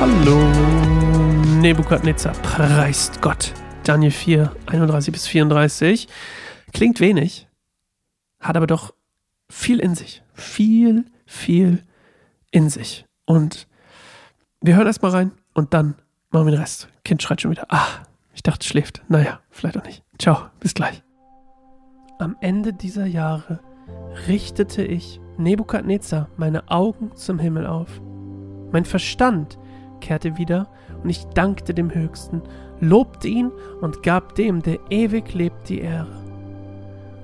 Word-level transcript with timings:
Hallo, 0.00 0.38
Nebukadnezar, 1.60 2.32
preist 2.42 3.22
Gott. 3.22 3.52
Daniel 3.84 4.10
4, 4.10 4.54
31 4.66 5.12
bis 5.12 5.26
34. 5.26 6.08
Klingt 6.72 7.00
wenig, 7.00 7.46
hat 8.40 8.56
aber 8.56 8.66
doch 8.66 8.94
viel 9.48 9.78
in 9.78 9.94
sich. 9.94 10.22
Viel, 10.34 11.04
viel 11.26 11.82
in 12.50 12.68
sich. 12.68 13.04
Und 13.26 13.68
wir 14.60 14.76
hören 14.76 14.86
erstmal 14.86 15.12
rein 15.12 15.32
und 15.54 15.74
dann 15.74 15.94
machen 16.30 16.46
wir 16.46 16.52
den 16.52 16.60
Rest. 16.60 16.88
Kind 17.04 17.22
schreit 17.22 17.40
schon 17.40 17.50
wieder. 17.50 17.66
Ah, 17.68 17.86
ich 18.34 18.42
dachte, 18.42 18.62
es 18.62 18.66
schläft. 18.66 19.02
Naja, 19.08 19.40
vielleicht 19.50 19.76
auch 19.76 19.84
nicht. 19.84 20.02
Ciao, 20.18 20.50
bis 20.60 20.74
gleich. 20.74 21.02
Am 22.22 22.36
Ende 22.38 22.72
dieser 22.72 23.06
Jahre 23.06 23.58
richtete 24.28 24.84
ich, 24.84 25.20
Nebukadnezar, 25.38 26.28
meine 26.36 26.70
Augen 26.70 27.10
zum 27.16 27.40
Himmel 27.40 27.66
auf. 27.66 28.00
Mein 28.70 28.84
Verstand 28.84 29.58
kehrte 30.00 30.38
wieder 30.38 30.68
und 31.02 31.10
ich 31.10 31.24
dankte 31.34 31.74
dem 31.74 31.92
Höchsten, 31.92 32.40
lobte 32.78 33.26
ihn 33.26 33.50
und 33.80 34.04
gab 34.04 34.36
dem, 34.36 34.62
der 34.62 34.78
ewig 34.88 35.34
lebt, 35.34 35.68
die 35.68 35.80
Ehre. 35.80 36.14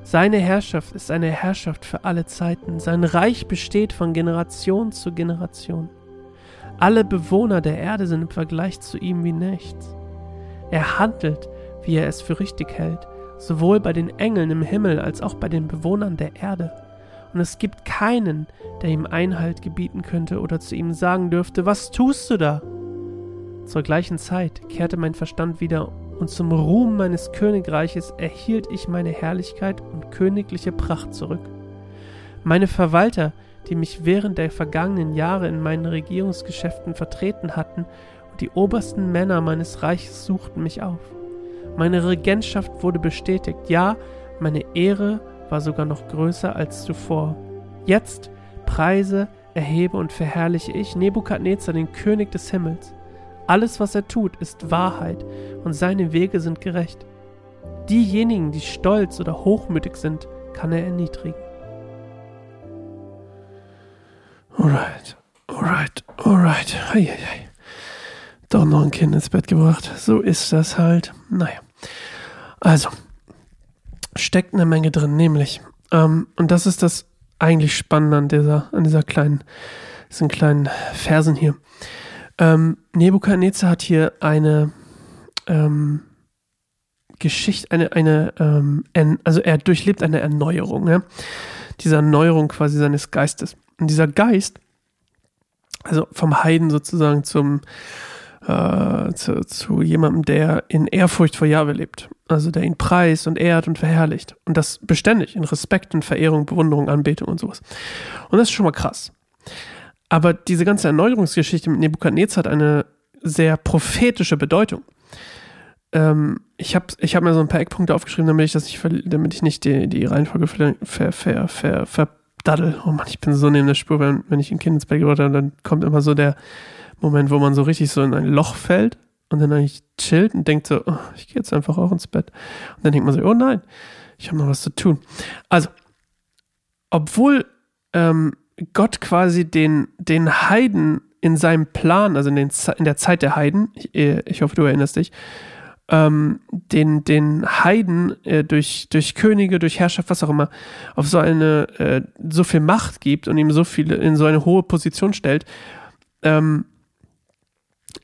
Seine 0.03 0.39
Herrschaft 0.39 0.93
ist 0.97 1.13
eine 1.13 1.31
Herrschaft 1.31 1.85
für 1.85 2.05
alle 2.05 2.27
Zeiten, 2.27 2.81
sein 2.81 3.05
Reich 3.05 3.47
besteht 3.47 3.93
von 3.93 4.13
Generation 4.13 4.91
zu 4.91 5.13
Generation. 5.13 5.91
Alle 6.81 7.05
Bewohner 7.05 7.61
der 7.61 7.79
Erde 7.79 8.09
sind 8.09 8.23
im 8.23 8.31
Vergleich 8.31 8.81
zu 8.81 8.99
ihm 8.99 9.23
wie 9.23 9.33
nichts. 9.33 9.95
Er 10.73 10.99
handelt, 10.99 11.49
wie 11.85 11.95
er 11.95 12.09
es 12.09 12.21
für 12.21 12.41
richtig 12.41 12.73
hält, 12.73 13.07
sowohl 13.39 13.81
bei 13.81 13.93
den 13.93 14.19
Engeln 14.19 14.51
im 14.51 14.63
Himmel 14.63 15.01
als 15.01 15.23
auch 15.23 15.35
bei 15.35 15.49
den 15.49 15.69
Bewohnern 15.69 16.17
der 16.17 16.37
Erde. 16.37 16.73
Und 17.33 17.41
es 17.41 17.59
gibt 17.59 17.85
keinen, 17.85 18.47
der 18.83 18.91
ihm 18.91 19.07
Einhalt 19.07 19.63
gebieten 19.63 20.03
könnte 20.03 20.41
oder 20.41 20.61
zu 20.61 20.75
ihm 20.75 20.93
sagen 20.93 21.31
dürfte, 21.31 21.67
was 21.67 21.91
tust 21.91 22.31
du 22.31 22.37
da? 22.37 22.63
Zur 23.67 23.83
gleichen 23.83 24.19
Zeit 24.19 24.69
kehrte 24.69 24.97
mein 24.97 25.15
Verstand 25.15 25.61
wieder 25.61 25.93
und 26.19 26.31
zum 26.31 26.51
Ruhm 26.53 26.97
meines 26.97 27.33
Königreiches 27.33 28.13
erhielt 28.19 28.67
ich 28.71 28.89
meine 28.89 29.11
Herrlichkeit 29.11 29.81
und 29.81 30.11
königliche 30.11 30.73
Pracht 30.73 31.15
zurück. 31.15 31.41
Meine 32.45 32.67
Verwalter, 32.67 33.33
die 33.69 33.75
mich 33.75 34.05
während 34.05 34.39
der 34.39 34.51
vergangenen 34.51 35.15
Jahre 35.15 35.49
in 35.49 35.61
meinen 35.61 35.87
Regierungsgeschäften 35.87 36.95
vertreten 36.95 37.57
hatten, 37.57 37.85
und 38.31 38.41
die 38.41 38.51
obersten 38.51 39.13
Männer 39.13 39.41
meines 39.41 39.83
Reiches 39.83 40.25
suchten 40.25 40.63
mich 40.63 40.83
auf. 40.83 41.01
Meine 41.79 42.05
Regentschaft 42.05 42.83
wurde 42.83 42.99
bestätigt, 42.99 43.57
ja, 43.69 43.97
meine 44.41 44.65
Ehre 44.75 45.21
war 45.49 45.61
sogar 45.61 45.87
noch 45.87 46.09
größer 46.09 46.57
als 46.57 46.83
zuvor. 46.83 47.37
Jetzt 47.87 48.33
preise, 48.67 49.29
erhebe 49.55 49.97
und 49.97 50.13
verherrliche 50.13 50.73
ich 50.73 50.97
Nebukadnezar, 50.97 51.73
den 51.75 51.93
König 51.93 52.33
des 52.33 52.51
Himmels. 52.51 52.93
Alles, 53.47 53.79
was 53.79 53.95
er 53.95 54.09
tut, 54.09 54.35
ist 54.39 54.73
Wahrheit 54.73 55.25
und 55.63 55.73
seine 55.73 56.13
Wege 56.13 56.41
sind 56.41 56.61
gerecht. 56.61 57.07
Diejenigen, 57.89 58.51
die 58.51 58.61
stolz 58.61 59.21
oder 59.21 59.45
hochmütig 59.45 59.95
sind, 59.95 60.27
kann 60.55 60.73
er 60.73 60.85
erniedrigen. 60.85 61.41
Alright, 64.57 65.17
alright, 65.47 66.05
alright. 66.17 66.93
Hei, 66.93 67.05
hei, 67.05 67.19
hei. 67.19 67.49
Doch 68.49 68.65
noch 68.65 68.83
ein 68.83 68.91
Kind 68.91 69.15
ins 69.15 69.31
Bett 69.31 69.47
gebracht. 69.47 69.89
So 69.97 70.21
ist 70.21 70.53
das 70.53 70.77
halt. 70.77 71.13
Naja. 71.31 71.61
Also, 72.61 72.91
steckt 74.17 74.55
eine 74.55 74.67
Menge 74.67 74.91
drin, 74.91 75.17
nämlich, 75.17 75.61
ähm, 75.93 76.29
und 76.37 76.51
das 76.51 76.67
ist 76.67 76.83
das 76.83 77.07
eigentlich 77.39 77.77
Spannende 77.77 78.17
an 78.17 78.29
dieser, 78.29 78.69
an 78.73 78.85
dieser 78.85 79.03
kleinen, 79.03 79.45
diesen 80.11 80.29
kleinen 80.29 80.69
Versen 80.95 81.37
hier. 81.37 81.57
Ähm, 82.39 82.79
Nebukadnezar 82.95 83.71
hat 83.71 83.83
hier 83.83 84.13
eine 84.21 84.73
ähm, 85.47 86.03
Geschichte, 87.19 87.71
eine, 87.71 87.93
eine, 87.93 88.33
ähm, 88.39 88.85
also 89.25 89.41
er 89.41 89.59
durchlebt 89.59 90.03
eine 90.03 90.21
Erneuerung, 90.21 90.85
ne? 90.85 91.03
Diese 91.81 91.97
Erneuerung 91.97 92.49
quasi 92.49 92.79
seines 92.79 93.11
Geistes. 93.11 93.57
Und 93.81 93.89
dieser 93.89 94.09
Geist, 94.09 94.61
also 95.85 96.09
vom 96.13 96.43
Heiden 96.43 96.71
sozusagen 96.71 97.23
zum, 97.25 97.61
äh, 98.49 99.13
zu, 99.13 99.43
zu 99.43 99.83
jemandem, 99.83 100.25
der 100.25 100.65
in 100.69 100.87
Ehrfurcht 100.87 101.37
vor 101.37 101.47
Jahwe 101.47 101.73
lebt. 101.73 102.09
Also 102.29 102.51
der 102.51 102.63
ihn 102.63 102.77
preist 102.77 103.27
und 103.27 103.39
ehrt 103.39 103.69
und 103.69 103.79
verherrlicht. 103.79 104.37
Und 104.45 104.57
das 104.57 104.79
beständig 104.83 105.37
in 105.37 105.45
Respekt 105.45 105.95
und 105.95 106.05
Verehrung, 106.05 106.47
Bewunderung, 106.47 106.89
Anbetung 106.89 107.29
und 107.29 107.39
sowas. 107.39 107.61
Und 108.31 108.39
das 108.39 108.49
ist 108.49 108.53
schon 108.53 108.65
mal 108.65 108.73
krass. 108.73 109.13
Aber 110.09 110.33
diese 110.33 110.65
ganze 110.65 110.89
Erneuerungsgeschichte 110.89 111.69
mit 111.71 111.81
Nebukadnezar 111.81 112.45
hat 112.45 112.53
eine 112.53 112.87
sehr 113.23 113.57
prophetische 113.57 114.37
Bedeutung. 114.37 114.83
Ähm, 115.93 116.41
ich 116.57 116.75
habe 116.75 116.87
ich 116.99 117.17
hab 117.17 117.23
mir 117.23 117.35
so 117.35 117.41
ein 117.41 117.49
paar 117.49 117.61
Eckpunkte 117.61 117.95
aufgeschrieben, 117.95 118.27
damit 118.27 118.47
ich 118.47 118.53
das 118.53 118.65
nicht, 118.65 118.83
damit 119.05 119.35
ich 119.35 119.43
nicht 119.43 119.65
die, 119.65 119.89
die 119.89 120.05
Reihenfolge 120.05 120.47
ver, 120.47 120.75
ver, 120.83 121.13
ver, 121.13 121.49
ver, 121.49 121.87
verdaddel. 121.87 122.81
Oh 122.87 122.91
Mann, 122.91 123.07
ich 123.09 123.21
bin 123.21 123.35
so 123.35 123.51
neben 123.51 123.67
der 123.67 123.75
Spur, 123.75 124.01
wenn, 124.01 124.25
wenn 124.29 124.41
ich 124.41 124.51
ein 124.51 124.59
Kind 124.59 124.75
ins 124.75 124.87
Bett 124.87 125.01
gebracht 125.01 125.19
habe, 125.19 125.33
dann 125.33 125.53
kommt 125.63 125.85
immer 125.85 126.01
so 126.01 126.15
der 126.15 126.37
Moment, 127.01 127.31
wo 127.31 127.39
man 127.39 127.55
so 127.55 127.63
richtig 127.63 127.91
so 127.91 128.03
in 128.03 128.15
ein 128.15 128.27
Loch 128.27 128.55
fällt 128.55 128.99
und 129.29 129.41
dann 129.41 129.53
eigentlich 129.53 129.83
chillt 129.99 130.35
und 130.35 130.49
denkt 130.49 130.67
so, 130.67 130.83
oh, 130.87 130.99
ich 131.17 131.29
gehe 131.29 131.37
jetzt 131.37 131.53
einfach 131.53 131.79
auch 131.79 131.93
ins 131.93 132.07
Bett. 132.07 132.33
Und 132.77 132.85
dann 132.85 132.93
denkt 132.93 133.07
man 133.07 133.15
so, 133.15 133.23
oh 133.23 133.35
nein, 133.35 133.63
ich 134.19 134.29
habe 134.29 134.39
noch 134.39 134.49
was 134.49 134.63
zu 134.63 134.71
tun. 134.71 134.99
Also, 135.49 135.69
obwohl 136.91 137.47
ähm, 137.93 138.33
Gott 138.73 139.01
quasi 139.01 139.45
den, 139.45 139.89
den 139.99 140.49
Heiden 140.49 141.03
in 141.21 141.37
seinem 141.37 141.67
Plan, 141.67 142.17
also 142.17 142.29
in, 142.29 142.37
den, 142.37 142.51
in 142.79 142.85
der 142.85 142.97
Zeit 142.97 143.23
der 143.23 143.37
Heiden, 143.37 143.71
ich, 143.75 143.95
äh, 143.95 144.23
ich 144.27 144.43
hoffe, 144.43 144.55
du 144.55 144.63
erinnerst 144.63 144.97
dich, 144.97 145.13
ähm, 145.91 146.41
den, 146.51 147.03
den 147.05 147.47
Heiden 147.47 148.23
äh, 148.25 148.45
durch, 148.45 148.89
durch 148.91 149.15
Könige, 149.15 149.59
durch 149.59 149.81
Herrschaft, 149.81 150.11
was 150.11 150.23
auch 150.23 150.29
immer, 150.29 150.51
auf 150.97 151.07
so 151.09 151.19
eine, 151.19 151.69
äh, 151.79 152.03
so 152.31 152.45
viel 152.45 152.61
Macht 152.61 153.01
gibt 153.01 153.27
und 153.27 153.39
ihm 153.39 153.51
so 153.51 153.65
viele, 153.65 153.97
in 153.97 154.17
so 154.17 154.27
eine 154.27 154.45
hohe 154.45 154.63
Position 154.63 155.15
stellt, 155.15 155.45
ähm, 156.23 156.67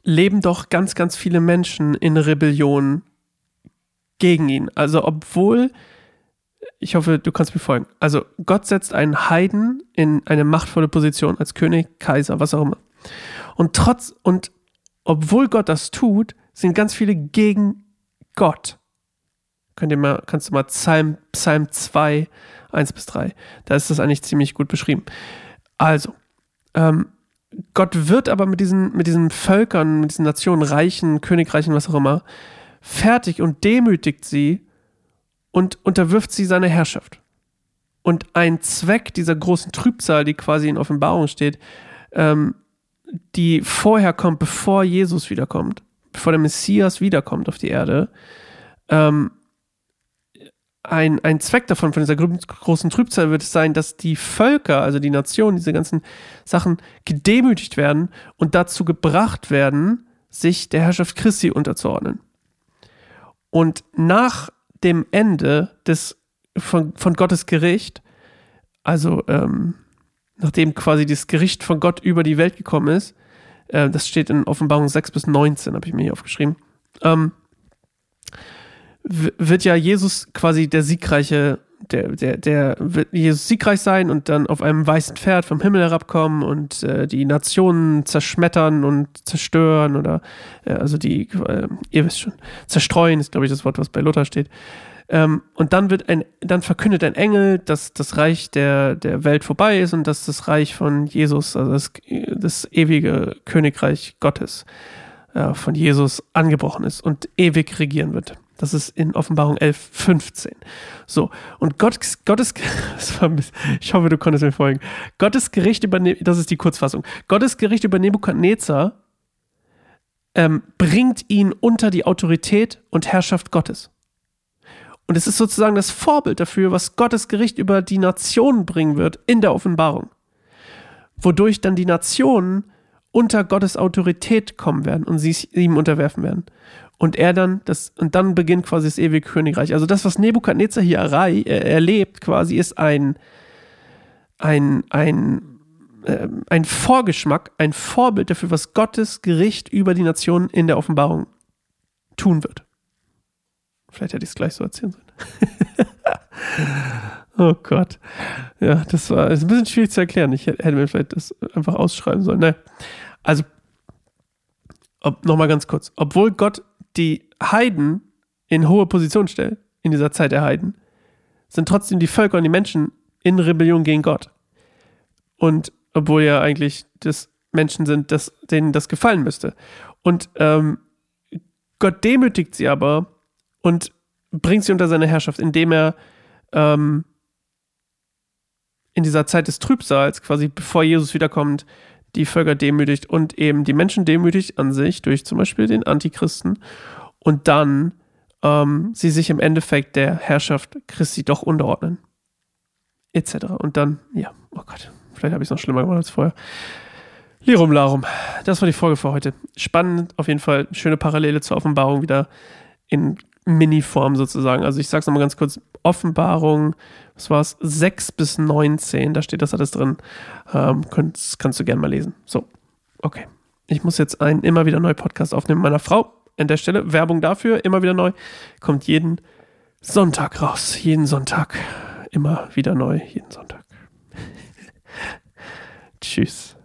leben 0.05 0.41
doch 0.41 0.69
ganz, 0.69 0.95
ganz 0.95 1.17
viele 1.17 1.41
Menschen 1.41 1.95
in 1.95 2.17
Rebellion 2.17 3.03
gegen 4.19 4.49
ihn. 4.49 4.71
Also, 4.75 5.05
obwohl 5.05 5.71
ich 6.79 6.95
hoffe, 6.95 7.19
du 7.19 7.33
kannst 7.33 7.55
mir 7.55 7.61
folgen. 7.61 7.87
Also 8.01 8.25
Gott 8.45 8.67
setzt 8.67 8.95
einen 8.95 9.31
Heiden 9.31 9.83
in 9.95 10.23
eine 10.27 10.45
machtvolle 10.45 10.89
Position 10.89 11.39
als 11.39 11.55
König, 11.55 11.99
Kaiser, 11.99 12.41
was 12.41 12.55
auch 12.55 12.63
immer. 12.63 12.79
Und 13.57 13.75
trotz 13.75 14.15
und 14.23 14.53
obwohl 15.05 15.49
Gott 15.49 15.69
das 15.69 15.91
tut, 15.91 16.35
sind 16.53 16.75
ganz 16.75 16.95
viele 16.95 17.15
gegen 17.15 17.85
Gott. 18.37 18.79
Könnt 19.77 19.93
ihr 19.93 19.99
mal, 19.99 20.23
kannst 20.27 20.49
du 20.49 20.55
mal 20.55 20.65
Psalm, 20.65 21.19
Psalm 21.33 21.71
2, 21.71 22.29
1 22.71 22.93
bis 22.93 23.07
3. 23.07 23.35
Da 23.65 23.75
ist 23.75 23.91
das 23.91 24.01
eigentlich 24.01 24.23
ziemlich 24.23 24.55
gut 24.55 24.69
beschrieben. 24.69 25.05
Also, 25.79 26.15
ähm, 26.75 27.09
Gott 27.75 28.09
wird 28.09 28.29
aber 28.29 28.47
mit 28.47 28.61
diesen, 28.61 28.97
mit 28.97 29.07
diesen 29.07 29.31
Völkern, 29.31 30.01
mit 30.01 30.11
diesen 30.11 30.25
Nationen, 30.25 30.63
Reichen, 30.63 31.21
Königreichen, 31.21 31.75
was 31.75 31.89
auch 31.89 31.95
immer, 31.95 32.23
fertig 32.81 33.41
und 33.41 33.65
demütigt 33.65 34.25
sie 34.25 34.67
und 35.51 35.79
unterwirft 35.85 36.33
sie 36.33 36.45
seiner 36.45 36.69
Herrschaft. 36.69 37.21
Und 38.03 38.27
ein 38.35 38.61
Zweck 38.61 39.15
dieser 39.15 39.35
großen 39.35 39.73
Trübsal, 39.73 40.25
die 40.25 40.35
quasi 40.35 40.69
in 40.69 40.77
Offenbarung 40.77 41.27
steht, 41.27 41.59
ähm, 42.13 42.55
die 43.35 43.61
vorher 43.63 44.13
kommt, 44.13 44.39
bevor 44.39 44.85
Jesus 44.85 45.31
wiederkommt, 45.31 45.83
bevor 46.13 46.33
der 46.33 46.41
Messias 46.41 47.01
wiederkommt 47.01 47.49
auf 47.49 47.59
die 47.59 47.69
Erde, 47.69 48.11
ähm, 48.89 49.31
ein, 50.85 51.19
ein 51.25 51.41
Zweck 51.41 51.67
davon, 51.67 51.93
von 51.93 52.03
dieser 52.03 52.17
großen 52.17 52.91
Trübsal 52.91 53.31
wird 53.31 53.43
es 53.43 53.53
sein, 53.53 53.73
dass 53.73 53.97
die 53.97 54.17
Völker, 54.17 54.83
also 54.83 54.99
die 54.99 55.11
Nationen, 55.11 55.57
diese 55.57 55.73
ganzen 55.73 56.03
Sachen 56.45 56.77
gedemütigt 57.05 57.77
werden 57.77 58.11
und 58.37 58.55
dazu 58.55 58.85
gebracht 58.85 59.51
werden, 59.51 60.07
sich 60.29 60.69
der 60.69 60.83
Herrschaft 60.83 61.17
Christi 61.17 61.51
unterzuordnen. 61.51 62.21
Und 63.51 63.85
nach 63.97 64.51
dem 64.83 65.07
Ende 65.11 65.71
des, 65.87 66.19
von, 66.57 66.93
von 66.97 67.15
Gottes 67.15 67.47
Gericht, 67.47 68.03
also 68.83 69.23
ähm, 69.29 69.75
nachdem 70.37 70.75
quasi 70.75 71.07
das 71.07 71.29
Gericht 71.29 71.65
von 71.65 71.81
Gott 71.81 72.01
über 72.01 72.23
die 72.23 72.37
Welt 72.37 72.57
gekommen 72.57 72.89
ist, 72.89 73.15
äh, 73.69 73.89
das 73.89 74.07
steht 74.07 74.29
in 74.29 74.45
Offenbarung 74.45 74.89
6 74.89 75.13
bis 75.13 75.27
19, 75.27 75.75
habe 75.75 75.87
ich 75.87 75.95
mir 75.95 76.03
hier 76.03 76.13
aufgeschrieben, 76.13 76.57
ähm, 77.01 77.33
wird 79.05 79.65
ja 79.65 79.75
Jesus 79.75 80.33
quasi 80.33 80.69
der 80.69 80.83
siegreiche, 80.83 81.59
der, 81.91 82.09
der, 82.09 82.39
der 82.39 82.77
wird 82.81 83.09
Jesus 83.13 83.47
siegreich 83.47 83.81
sein 83.81 84.11
und 84.11 84.31
dann 84.31 84.47
auf 84.47 84.63
einem 84.63 84.87
weißen 84.87 85.17
Pferd 85.17 85.45
vom 85.45 85.61
Himmel 85.61 85.83
herabkommen 85.83 86.43
und 86.43 86.83
äh, 86.83 87.07
die 87.07 87.27
Nationen 87.27 88.07
zerschmettern 88.07 88.85
und 88.85 89.09
zerstören 89.29 89.97
oder 89.97 90.23
äh, 90.65 90.73
also 90.73 90.97
die, 90.97 91.29
äh, 91.47 91.69
ihr 91.91 92.07
wisst 92.07 92.21
schon, 92.21 92.33
zerstreuen 92.67 93.21
ist, 93.21 93.33
glaube 93.33 93.45
ich, 93.45 93.53
das 93.53 93.65
Wort, 93.67 93.79
was 93.79 93.91
bei 93.91 94.01
Luther 94.01 94.25
steht. 94.25 94.49
Ähm, 95.11 95.43
und 95.55 95.75
dann 95.75 95.91
wird 95.91 96.09
ein, 96.09 96.25
dann 96.41 96.63
verkündet 96.63 97.05
ein 97.05 97.15
Engel, 97.15 97.59
dass 97.59 97.93
das 97.93 98.17
Reich 98.17 98.51
der, 98.51 98.95
der 98.95 99.23
Welt 99.25 99.45
vorbei 99.45 99.81
ist 99.81 99.93
und 99.93 100.07
dass 100.07 100.25
das 100.25 100.49
Reich 100.49 100.75
von 100.75 101.07
Jesus, 101.07 101.57
also 101.57 101.73
das, 101.73 101.93
das 102.35 102.67
ewige 102.73 103.37
Königreich 103.45 104.17
Gottes 104.21 104.65
äh, 105.35 105.53
von 105.53 105.75
Jesus 105.75 106.23
angebrochen 106.33 106.87
ist 106.87 107.03
und 107.03 107.29
ewig 107.37 107.79
regieren 107.79 108.15
wird. 108.15 108.39
Das 108.57 108.73
ist 108.73 108.91
in 108.91 109.15
Offenbarung 109.15 109.57
11, 109.57 109.77
15. 109.93 110.53
So. 111.07 111.31
Und 111.59 111.79
Gott, 111.79 111.99
Gottes, 112.25 112.55
ich 113.81 113.95
hoffe, 113.95 114.09
du 114.09 114.19
konntest 114.19 114.45
mir 114.45 114.53
folgen. 114.53 114.81
Gottes 115.19 115.51
Gericht 115.51 115.85
über, 115.85 115.99
ne, 115.99 116.15
das 116.21 116.39
ist 116.39 116.51
die 116.51 116.57
Kurzfassung. 116.57 117.05
Gottes 117.27 117.57
Gericht 117.57 117.85
über 117.85 117.99
Nebukadnezar 117.99 119.03
ähm, 120.35 120.63
bringt 120.79 121.25
ihn 121.29 121.53
unter 121.53 121.91
die 121.91 122.07
Autorität 122.07 122.83
und 122.91 123.13
Herrschaft 123.13 123.51
Gottes. 123.51 123.91
Und 125.07 125.17
es 125.17 125.27
ist 125.27 125.37
sozusagen 125.37 125.75
das 125.75 125.91
Vorbild 125.91 126.41
dafür, 126.41 126.71
was 126.73 126.97
Gottes 126.97 127.29
Gericht 127.29 127.59
über 127.59 127.83
die 127.83 127.99
Nationen 127.99 128.65
bringen 128.65 128.97
wird 128.97 129.19
in 129.27 129.41
der 129.41 129.55
Offenbarung. 129.55 130.11
Wodurch 131.17 131.61
dann 131.61 131.77
die 131.77 131.87
Nationen 131.87 132.65
unter 133.11 133.45
Gottes 133.45 133.77
Autorität 133.77 134.57
kommen 134.57 134.85
werden 134.85 135.05
und 135.05 135.19
sie 135.19 135.37
ihm 135.53 135.77
unterwerfen 135.77 136.23
werden. 136.23 136.45
Und 136.99 137.17
er 137.17 137.33
dann, 137.33 137.61
das, 137.65 137.93
und 137.99 138.15
dann 138.15 138.35
beginnt 138.35 138.67
quasi 138.67 138.87
das 138.87 138.99
ewige 138.99 139.29
Königreich. 139.29 139.73
Also 139.75 139.87
das, 139.87 140.05
was 140.05 140.19
Nebukadnezar 140.19 140.83
hier 140.83 140.99
errei, 140.99 141.41
äh, 141.41 141.73
erlebt, 141.73 142.21
quasi, 142.21 142.57
ist 142.57 142.79
ein, 142.79 143.19
ein, 144.39 144.85
ein, 144.91 145.43
äh, 146.05 146.29
ein 146.49 146.65
Vorgeschmack, 146.65 147.51
ein 147.59 147.73
Vorbild 147.73 148.31
dafür, 148.31 148.51
was 148.51 148.75
Gottes 148.75 149.23
Gericht 149.23 149.69
über 149.69 149.95
die 149.95 150.03
Nationen 150.03 150.49
in 150.51 150.67
der 150.67 150.79
Offenbarung 150.79 151.27
tun 152.17 152.45
wird. 152.45 152.65
Vielleicht 153.91 154.15
hätte 154.15 154.25
ich 154.25 154.31
es 154.31 154.35
gleich 154.35 154.55
so 154.55 154.65
erzählen 154.65 154.93
sollen. 154.93 155.05
oh 157.39 157.55
Gott. 157.63 157.99
Ja, 158.61 158.85
das 158.91 159.11
war 159.11 159.31
ist 159.31 159.43
ein 159.43 159.49
bisschen 159.49 159.67
schwierig 159.67 159.91
zu 159.91 160.01
erklären. 160.01 160.33
Ich 160.33 160.47
hätte 160.47 160.73
mir 160.73 160.89
vielleicht 160.89 161.15
das 161.15 161.35
einfach 161.55 161.75
ausschreiben 161.75 162.23
sollen. 162.23 162.41
Naja. 162.41 162.55
Also, 163.23 163.45
nochmal 165.23 165.49
ganz 165.49 165.67
kurz. 165.67 165.93
Obwohl 165.97 166.33
Gott 166.33 166.63
die 166.97 167.29
Heiden 167.43 168.13
in 168.49 168.69
hohe 168.69 168.87
Position 168.87 169.29
stellt, 169.29 169.59
in 169.83 169.91
dieser 169.91 170.13
Zeit 170.13 170.33
der 170.33 170.43
Heiden, 170.43 170.77
sind 171.49 171.69
trotzdem 171.69 171.99
die 171.99 172.07
Völker 172.07 172.39
und 172.39 172.45
die 172.45 172.51
Menschen 172.51 172.93
in 173.23 173.39
Rebellion 173.39 173.85
gegen 173.85 174.03
Gott. 174.03 174.31
Und 175.37 175.73
obwohl 175.93 176.23
ja 176.23 176.41
eigentlich 176.41 176.87
das 177.01 177.31
Menschen 177.53 177.87
sind, 177.87 178.11
das, 178.11 178.33
denen 178.51 178.73
das 178.73 178.89
gefallen 178.89 179.23
müsste. 179.23 179.55
Und 180.03 180.29
ähm, 180.37 180.79
Gott 181.79 182.03
demütigt 182.05 182.55
sie 182.55 182.69
aber 182.69 183.07
und 183.61 183.93
bringt 184.31 184.65
sie 184.65 184.73
unter 184.73 184.89
seine 184.89 185.07
Herrschaft, 185.07 185.39
indem 185.39 185.73
er 185.73 185.95
ähm, 186.53 187.05
in 188.95 189.03
dieser 189.03 189.27
Zeit 189.27 189.49
des 189.49 189.59
Trübsals, 189.59 190.23
quasi 190.23 190.49
bevor 190.49 190.83
Jesus 190.83 191.15
wiederkommt, 191.15 191.67
die 192.17 192.27
Völker 192.27 192.55
demütigt 192.55 193.07
und 193.07 193.39
eben 193.39 193.65
die 193.65 193.73
Menschen 193.73 194.05
demütigt 194.05 194.59
an 194.59 194.73
sich 194.73 195.03
durch 195.03 195.25
zum 195.25 195.39
Beispiel 195.39 195.67
den 195.67 195.85
Antichristen 195.85 196.59
und 197.19 197.49
dann 197.49 197.93
ähm, 198.43 198.91
sie 198.95 199.11
sich 199.11 199.31
im 199.31 199.41
Endeffekt 199.41 199.97
der 199.97 200.17
Herrschaft 200.17 200.77
Christi 200.87 201.25
doch 201.25 201.43
unterordnen. 201.43 201.99
Etc. 203.13 203.35
Und 203.59 203.77
dann, 203.77 204.01
ja, 204.13 204.33
oh 204.51 204.63
Gott, 204.67 204.91
vielleicht 205.15 205.33
habe 205.33 205.43
ich 205.43 205.47
es 205.47 205.51
noch 205.51 205.59
schlimmer 205.59 205.83
gemacht 205.83 205.97
als 205.97 206.11
vorher. 206.11 206.35
Lirum 207.41 207.73
Larum. 207.73 208.05
Das 208.45 208.61
war 208.63 208.67
die 208.67 208.73
Folge 208.73 208.97
für 208.97 209.13
heute. 209.13 209.35
Spannend, 209.57 210.15
auf 210.17 210.29
jeden 210.29 210.41
Fall. 210.41 210.67
Schöne 210.73 210.97
Parallele 210.97 211.41
zur 211.41 211.57
Offenbarung 211.57 212.03
wieder 212.03 212.29
in 212.89 213.19
Mini-Form 213.45 214.17
sozusagen. 214.17 214.65
Also 214.65 214.81
ich 214.81 214.89
sag's 214.89 215.07
nochmal 215.07 215.21
ganz 215.21 215.37
kurz, 215.37 215.61
Offenbarung, 215.83 216.75
was 217.15 217.31
war 217.31 217.41
es, 217.41 217.57
6 217.61 218.13
bis 218.13 218.39
19, 218.39 219.15
da 219.15 219.23
steht 219.23 219.43
das 219.43 219.55
alles 219.55 219.71
drin. 219.71 219.97
Ähm, 220.53 220.83
kannst, 220.91 221.39
kannst 221.39 221.61
du 221.61 221.65
gerne 221.65 221.81
mal 221.81 221.91
lesen. 221.91 222.15
So, 222.25 222.49
okay. 222.99 223.27
Ich 223.67 223.83
muss 223.83 223.99
jetzt 223.99 224.21
einen 224.21 224.43
immer 224.43 224.67
wieder 224.67 224.81
neu 224.81 224.95
Podcast 224.95 225.35
aufnehmen 225.35 225.63
meiner 225.63 225.79
Frau. 225.79 226.13
An 226.37 226.49
der 226.49 226.57
Stelle 226.57 226.93
Werbung 226.93 227.21
dafür, 227.21 227.65
immer 227.65 227.83
wieder 227.83 227.95
neu. 227.95 228.13
Kommt 228.61 228.85
jeden 228.87 229.21
Sonntag 229.81 230.43
raus. 230.43 230.83
Jeden 230.83 231.07
Sonntag. 231.07 231.57
Immer 232.11 232.49
wieder 232.55 232.75
neu, 232.75 233.01
jeden 233.13 233.31
Sonntag. 233.31 233.65
Tschüss. 236.01 236.57